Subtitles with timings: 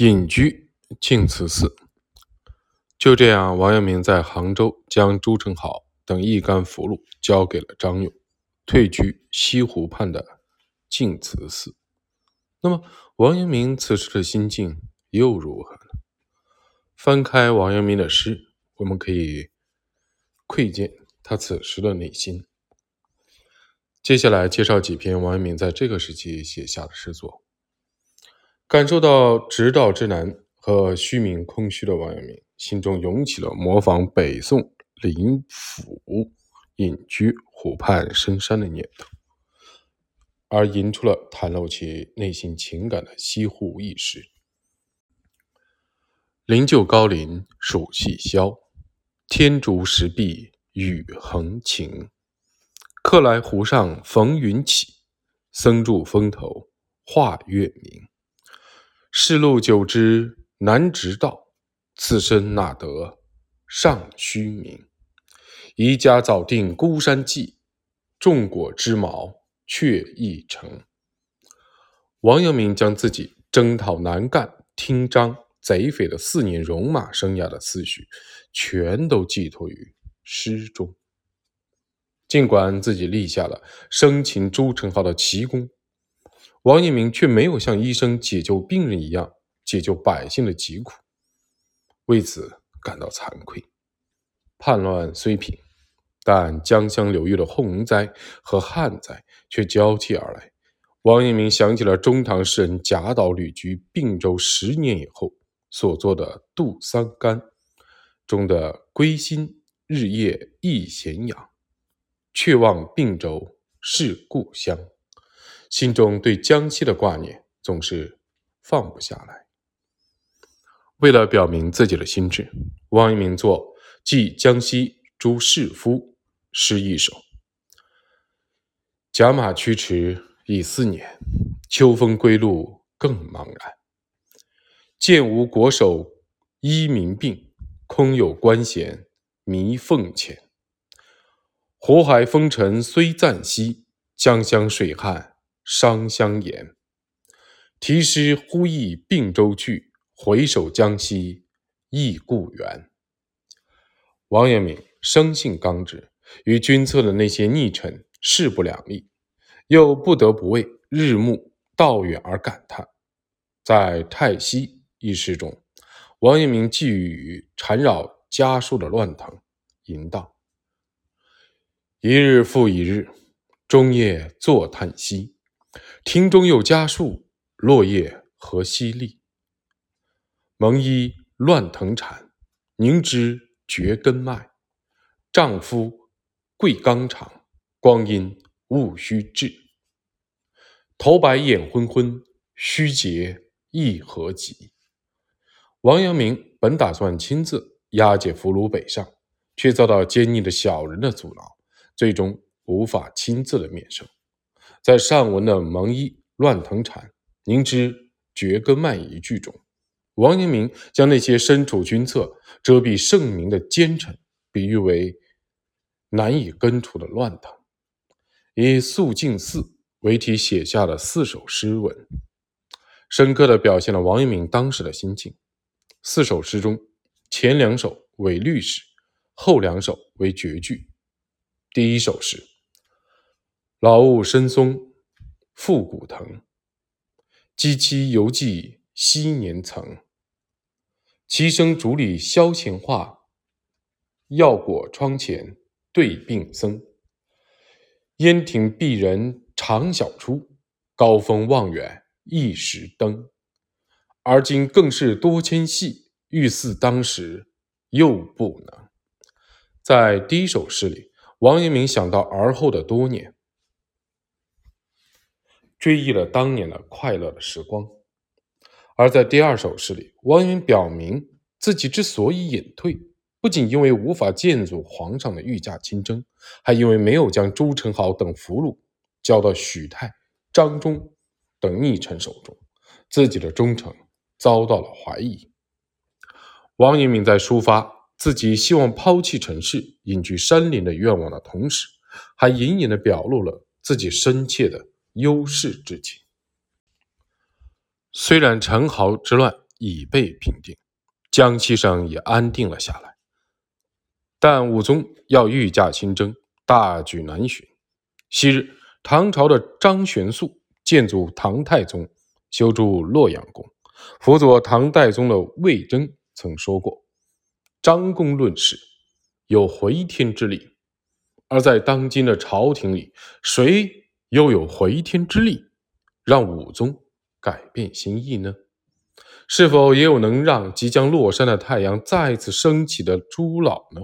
[0.00, 1.76] 隐居净慈寺。
[2.96, 8.10] 就这样，王阳明在杭州将朱宸濠等一干俘虏交给了张勇，
[8.64, 10.40] 退居西湖畔的
[10.88, 11.76] 净慈寺。
[12.62, 12.82] 那么，
[13.16, 14.80] 王阳明此时的心境
[15.10, 16.00] 又如何呢？
[16.96, 19.50] 翻开王阳明的诗，我们可以
[20.46, 20.90] 窥见
[21.22, 22.46] 他此时的内心。
[24.02, 27.44] 接下来介绍几篇王阳明在这个时期写下的诗作。
[28.70, 34.72] 感受到直道之难和虚名空虚的王阳明，心中涌起了模仿北宋
[35.02, 36.00] 林甫
[36.76, 39.08] 隐居湖畔深山的念头，
[40.46, 44.30] 而吟出了袒露其内心情感的西湖一诗。
[46.46, 48.56] 灵柩高林暑气消，
[49.26, 52.08] 天竺石壁雨横晴。
[53.02, 55.02] 客来湖上逢云起，
[55.50, 56.68] 僧住峰头
[57.04, 58.09] 画月明。
[59.12, 61.48] 世路久知难直道，
[61.96, 63.18] 此身哪得
[63.66, 64.86] 尚虚名？
[65.74, 67.58] 宜家早定孤山计，
[68.18, 70.82] 种果之毛却一成。
[72.20, 75.36] 王阳明将自己征讨南赣、听章。
[75.60, 78.08] 贼匪的四年戎马生涯的思绪，
[78.50, 80.96] 全都寄托于诗中。
[82.26, 85.68] 尽管自己立下了生擒朱宸濠的奇功，
[86.62, 89.32] 王阳明却没有像医生解救病人一样
[89.64, 90.92] 解救百姓的疾苦，
[92.06, 93.64] 为此感到惭愧。
[94.58, 95.58] 叛乱虽平，
[96.22, 100.50] 但江湘流域的洪灾和旱灾却交替而来。
[101.02, 105.32] 王阳明想起了中唐诗人贾岛旅居并州十年以后。
[105.72, 107.40] 所作的《杜桑干》
[108.26, 111.50] 中的“归心日夜忆咸阳，
[112.34, 114.76] 却望并州是故乡”，
[115.70, 118.18] 心中对江西的挂念总是
[118.62, 119.46] 放不下来。
[120.98, 122.52] 为了表明自己的心志，
[122.90, 125.92] 王阳明作《寄江西诸士夫》
[126.52, 127.22] 诗一首
[129.10, 131.18] ：“甲马驱驰已四年，
[131.70, 133.74] 秋风归路更茫然。”
[134.98, 136.10] 见无国手
[136.60, 137.50] 医民病，
[137.86, 139.06] 空有官衔
[139.44, 140.50] 弥俸钱。
[141.78, 145.34] 火海风尘虽暂息，江乡水旱
[145.64, 146.74] 伤相言。
[147.78, 151.44] 题诗忽忆并州去，回首江西
[151.88, 152.90] 忆故园。
[154.28, 156.10] 王阳明生性刚直，
[156.44, 159.08] 与君侧的那些逆臣势不两立，
[159.68, 162.88] 又不得不为日暮道远而感叹。
[163.62, 164.78] 在太息。
[165.02, 165.62] 一诗中，
[166.18, 169.40] 王阳明寄语缠绕家书的乱腾，
[169.84, 170.36] 吟道
[172.02, 173.08] ：“一日复一日，
[173.66, 175.34] 终夜坐叹息。
[176.04, 179.18] 庭中有家树，落叶何淅沥。
[180.56, 182.32] 蒙衣乱藤缠，
[182.76, 184.50] 凝脂绝根脉。
[185.32, 186.10] 丈夫
[186.56, 187.44] 贵刚肠，
[187.78, 188.36] 光阴
[188.68, 189.54] 勿须至。
[190.98, 192.22] 头白眼昏昏，
[192.54, 194.72] 须结意何及？”
[195.82, 199.06] 王阳明本打算亲自押解俘虏北上，
[199.56, 201.56] 却遭到奸佞的小人的阻挠，
[201.96, 204.06] 最终无法亲自的面圣。
[204.82, 207.12] 在上文的“蒙衣乱藤缠，
[207.44, 209.54] 凝脂绝根脉”一句中，
[210.14, 214.18] 王阳明将那些身处军侧、遮蔽圣明的奸臣，
[214.50, 215.14] 比喻为
[216.08, 217.52] 难以根除的乱藤，
[218.54, 222.08] 以“肃静寺”为题写下了四首诗文，
[223.10, 225.36] 深刻的表现了王阳明当时的心境。
[226.02, 226.80] 四首诗中，
[227.28, 228.80] 前两首为律诗，
[229.34, 230.88] 后两首为绝句。
[231.72, 232.42] 第一首诗：
[233.80, 234.92] 老物深松，
[235.54, 236.42] 复古藤。
[237.56, 239.96] 积期犹记昔年曾。
[241.26, 243.20] 齐声竹里萧前话，
[244.28, 245.56] 药果窗前
[245.94, 246.82] 对病僧。
[248.18, 250.50] 烟亭避人长晓出，
[250.94, 253.30] 高峰望远一时登。
[254.24, 257.50] 而今更是多牵系，欲似当时
[257.88, 258.90] 又不能。
[259.82, 263.34] 在第一首诗里，王阳明想到而后的多年，
[265.80, 267.84] 追忆了当年的快乐的时光；
[268.96, 271.28] 而在第二首诗里，王阳明表明
[271.58, 273.00] 自己之所以隐退，
[273.40, 276.24] 不仅因为无法见阻皇上的御驾亲征，
[276.62, 278.78] 还因为没有将朱宸濠等俘虏
[279.22, 280.12] 交到许泰、
[280.52, 281.12] 张忠
[281.58, 282.56] 等逆臣手中，
[283.10, 283.92] 自己的忠诚。
[284.42, 285.52] 遭到了怀疑。
[286.76, 291.86] 王阳明在抒发自己希望抛弃尘世、隐居山林的愿望的同时，
[292.38, 294.82] 还隐隐的表露了自己深切的
[295.14, 296.20] 忧世之情。
[298.12, 300.76] 虽然陈豪之乱已被平定，
[301.30, 303.16] 江西上也安定了下来。
[304.38, 306.34] 但武宗要御驾亲征，
[306.64, 307.66] 大举南巡。
[308.28, 312.08] 昔日唐朝的张玄素建筑唐太宗
[312.50, 313.64] 修筑洛阳宫，
[314.20, 317.04] 辅佐唐太宗的魏征曾说过
[317.82, 318.78] ：“张公论事
[319.46, 320.76] 有回天之力。”
[321.48, 323.99] 而在当今的朝廷里，谁
[324.30, 325.66] 又有回天之力，
[326.24, 327.04] 让武宗
[327.40, 328.54] 改变心意呢？
[329.46, 334.02] 是否也有能让即将落山的太阳再次升起的朱老呢？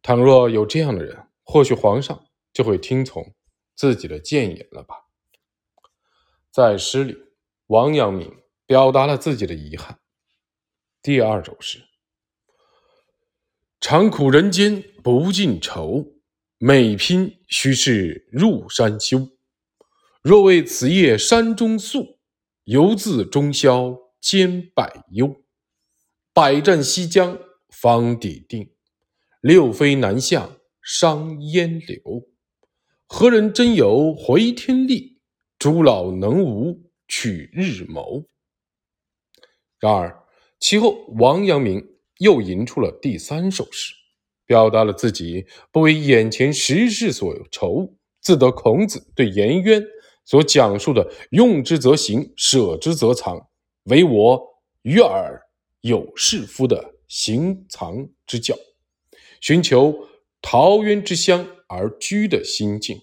[0.00, 3.34] 倘若有这样的人，或许皇上就会听从
[3.76, 4.96] 自己的谏言了吧。
[6.50, 7.16] 在诗里，
[7.66, 10.00] 王阳明表达了自己的遗憾。
[11.02, 11.84] 第二首诗：
[13.78, 16.21] 长苦人间不尽愁。
[16.64, 19.30] 每拼须是入山修，
[20.22, 22.20] 若为此夜山中宿，
[22.62, 25.42] 犹自中宵兼百忧。
[26.32, 27.36] 百战西江
[27.68, 28.70] 方抵定，
[29.40, 32.28] 六飞南向伤烟柳。
[33.08, 35.20] 何人真有回天力？
[35.58, 38.28] 朱老能无取日谋？
[39.80, 40.24] 然而
[40.60, 43.94] 其后，王阳明又吟出了第三首诗。
[44.52, 49.82] 表达了自己不为眼前时事所愁，自得孔子对颜渊
[50.26, 53.48] 所讲述的“用之则行，舍之则藏，
[53.84, 54.38] 唯我
[54.82, 55.40] 与尔
[55.80, 58.54] 有是夫”的行藏之教，
[59.40, 60.06] 寻求
[60.42, 63.00] 陶渊之乡而居的心境。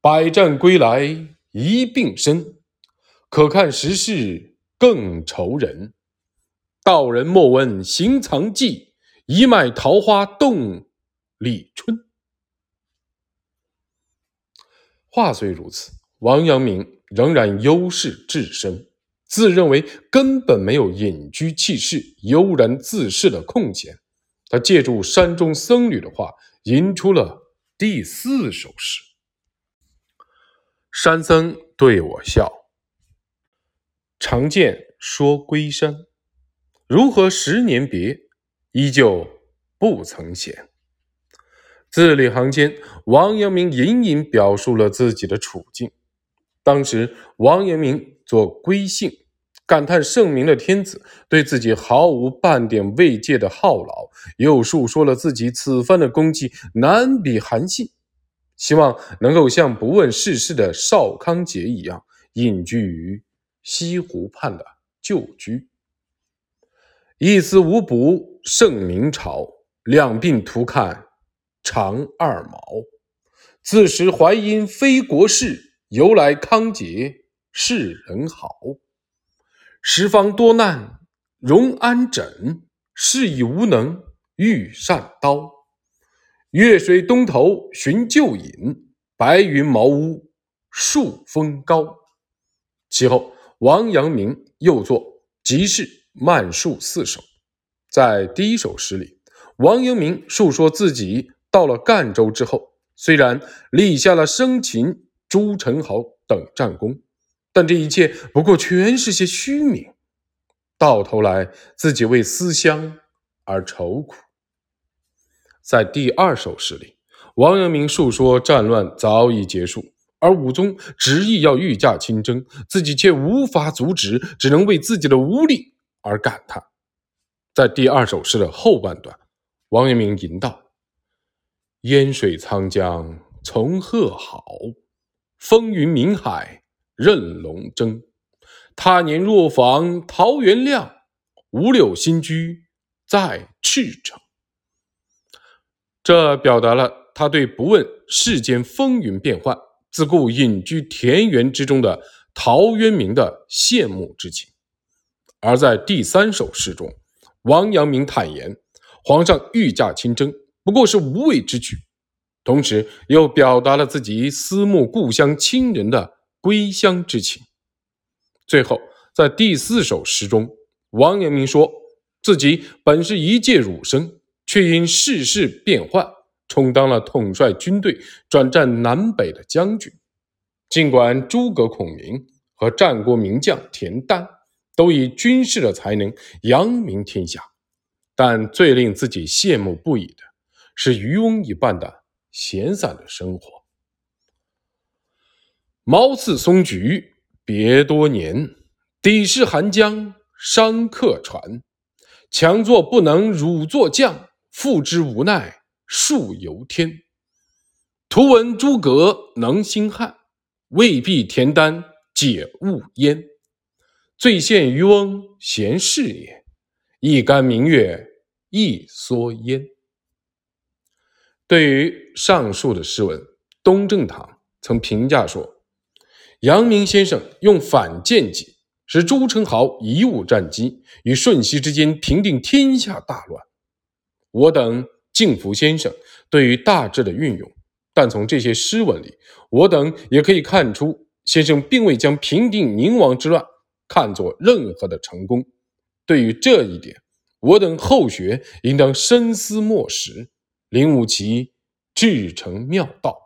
[0.00, 2.56] 百战归来一并身，
[3.28, 5.94] 可看时事更愁人。
[6.82, 8.93] 道人莫问行藏迹。
[9.26, 10.86] 一脉桃花动
[11.38, 12.04] 立春。
[15.08, 18.90] 话虽如此，王阳明仍然忧世至深，
[19.24, 23.98] 自认为根本没有隐居弃世、悠然自适的空闲。
[24.50, 26.32] 他借助山中僧侣的话，
[26.64, 29.02] 吟出了第四首诗
[30.92, 32.52] ：“山僧对我笑，
[34.20, 36.06] 常见说归山，
[36.86, 38.20] 如何十年别？”
[38.74, 39.24] 依旧
[39.78, 40.68] 不曾闲。
[41.92, 42.74] 字里行间，
[43.04, 45.92] 王阳明隐隐表述了自己的处境。
[46.64, 49.12] 当时，王阳明做归信，
[49.64, 57.88] 感叹圣明的天子对自己毫无半点慰藉的犒劳，又述说了自己此番的功绩难比韩信，
[58.56, 63.22] 希望能够像不问世事的邵康节一样，隐居于
[63.62, 64.64] 西湖畔的
[65.00, 65.68] 旧居。
[67.26, 69.48] 一丝无补胜明朝，
[69.82, 71.06] 两鬓徒看
[71.62, 72.60] 长二毛。
[73.62, 78.50] 自识淮阴非国事，由来康节是人好。
[79.80, 81.00] 十方多难
[81.38, 82.60] 容安枕，
[82.92, 84.02] 是以无能
[84.36, 85.50] 御善刀。
[86.50, 90.30] 越水东头寻旧隐，白云茅屋
[90.70, 91.96] 数峰高。
[92.90, 96.03] 其后，王阳明又作集市。
[96.16, 97.20] 慢述四首，
[97.90, 99.18] 在第一首诗里，
[99.56, 103.40] 王阳明述说自己到了赣州之后，虽然
[103.72, 107.00] 立下了生擒朱宸濠等战功，
[107.52, 109.92] 但这一切不过全是些虚名，
[110.78, 112.96] 到头来自己为思乡
[113.42, 114.14] 而愁苦。
[115.60, 116.94] 在第二首诗里，
[117.34, 119.84] 王阳明述说战乱早已结束，
[120.20, 125.73] 而武宗执意要御驾亲征，自己却无法阻止，只能为自己的无力。
[126.04, 126.62] 而感叹，
[127.54, 129.18] 在第二首诗的后半段，
[129.70, 130.70] 王阳明吟道
[131.80, 134.44] ：“烟水沧江从鹤好，
[135.38, 136.62] 风云明海
[136.94, 138.02] 任龙争。
[138.76, 140.94] 他年若访桃源亮，
[141.50, 142.66] 五柳新居
[143.08, 144.20] 在赤城。”
[146.04, 149.56] 这表达了他对不问世间风云变幻，
[149.90, 152.02] 自顾隐居田园之中的
[152.34, 154.52] 陶渊明的羡慕之情。
[155.44, 156.90] 而在第三首诗中，
[157.42, 158.56] 王阳明坦言，
[159.04, 160.32] 皇上御驾亲征
[160.62, 161.76] 不过是无谓之举，
[162.42, 167.42] 同时又表达了自己思慕故乡亲人的归乡之情。
[168.46, 168.80] 最后，
[169.14, 170.48] 在第四首诗中，
[170.92, 171.70] 王阳明说
[172.22, 176.10] 自己本是一介儒生，却因世事变幻，
[176.48, 179.92] 充当了统帅军队、转战南北的将军。
[180.70, 182.24] 尽管诸葛孔明
[182.54, 184.26] 和战国名将田丹。
[184.76, 186.12] 都以军事的才能
[186.42, 187.42] 扬名天下，
[188.14, 190.22] 但最令自己羡慕不已的
[190.74, 193.64] 是渔翁一般的闲散的生活。
[195.84, 197.14] 毛刺松菊
[197.44, 198.48] 别多年，
[199.02, 201.62] 抵是寒江伤客船，
[202.30, 207.02] 强作不能辱作将，负之无奈树犹天。
[208.08, 210.16] 图闻诸葛能兴汉，
[210.68, 213.33] 未必田丹解物焉。
[214.16, 216.44] 最羡渔翁闲适也，
[217.00, 218.06] 一竿明月
[218.50, 219.66] 一蓑烟。
[221.48, 223.20] 对于上述的诗文，
[223.62, 225.62] 东正堂曾评价说
[226.40, 228.54] ：“阳明先生用反间计，
[228.86, 233.42] 使朱宸濠贻误战机，与瞬息之间平定天下大乱。
[234.30, 235.92] 我等敬服先生
[236.30, 237.52] 对于大致的运用，
[237.92, 239.18] 但从这些诗文里，
[239.50, 243.44] 我等也可以看出，先生并未将平定宁王之乱
[243.88, 245.44] 看作任何的成功。
[246.06, 247.00] 对于这一点，
[247.40, 250.30] 我等后学应当深思默识。”
[250.70, 251.52] 领悟其
[251.94, 253.23] 至诚妙道。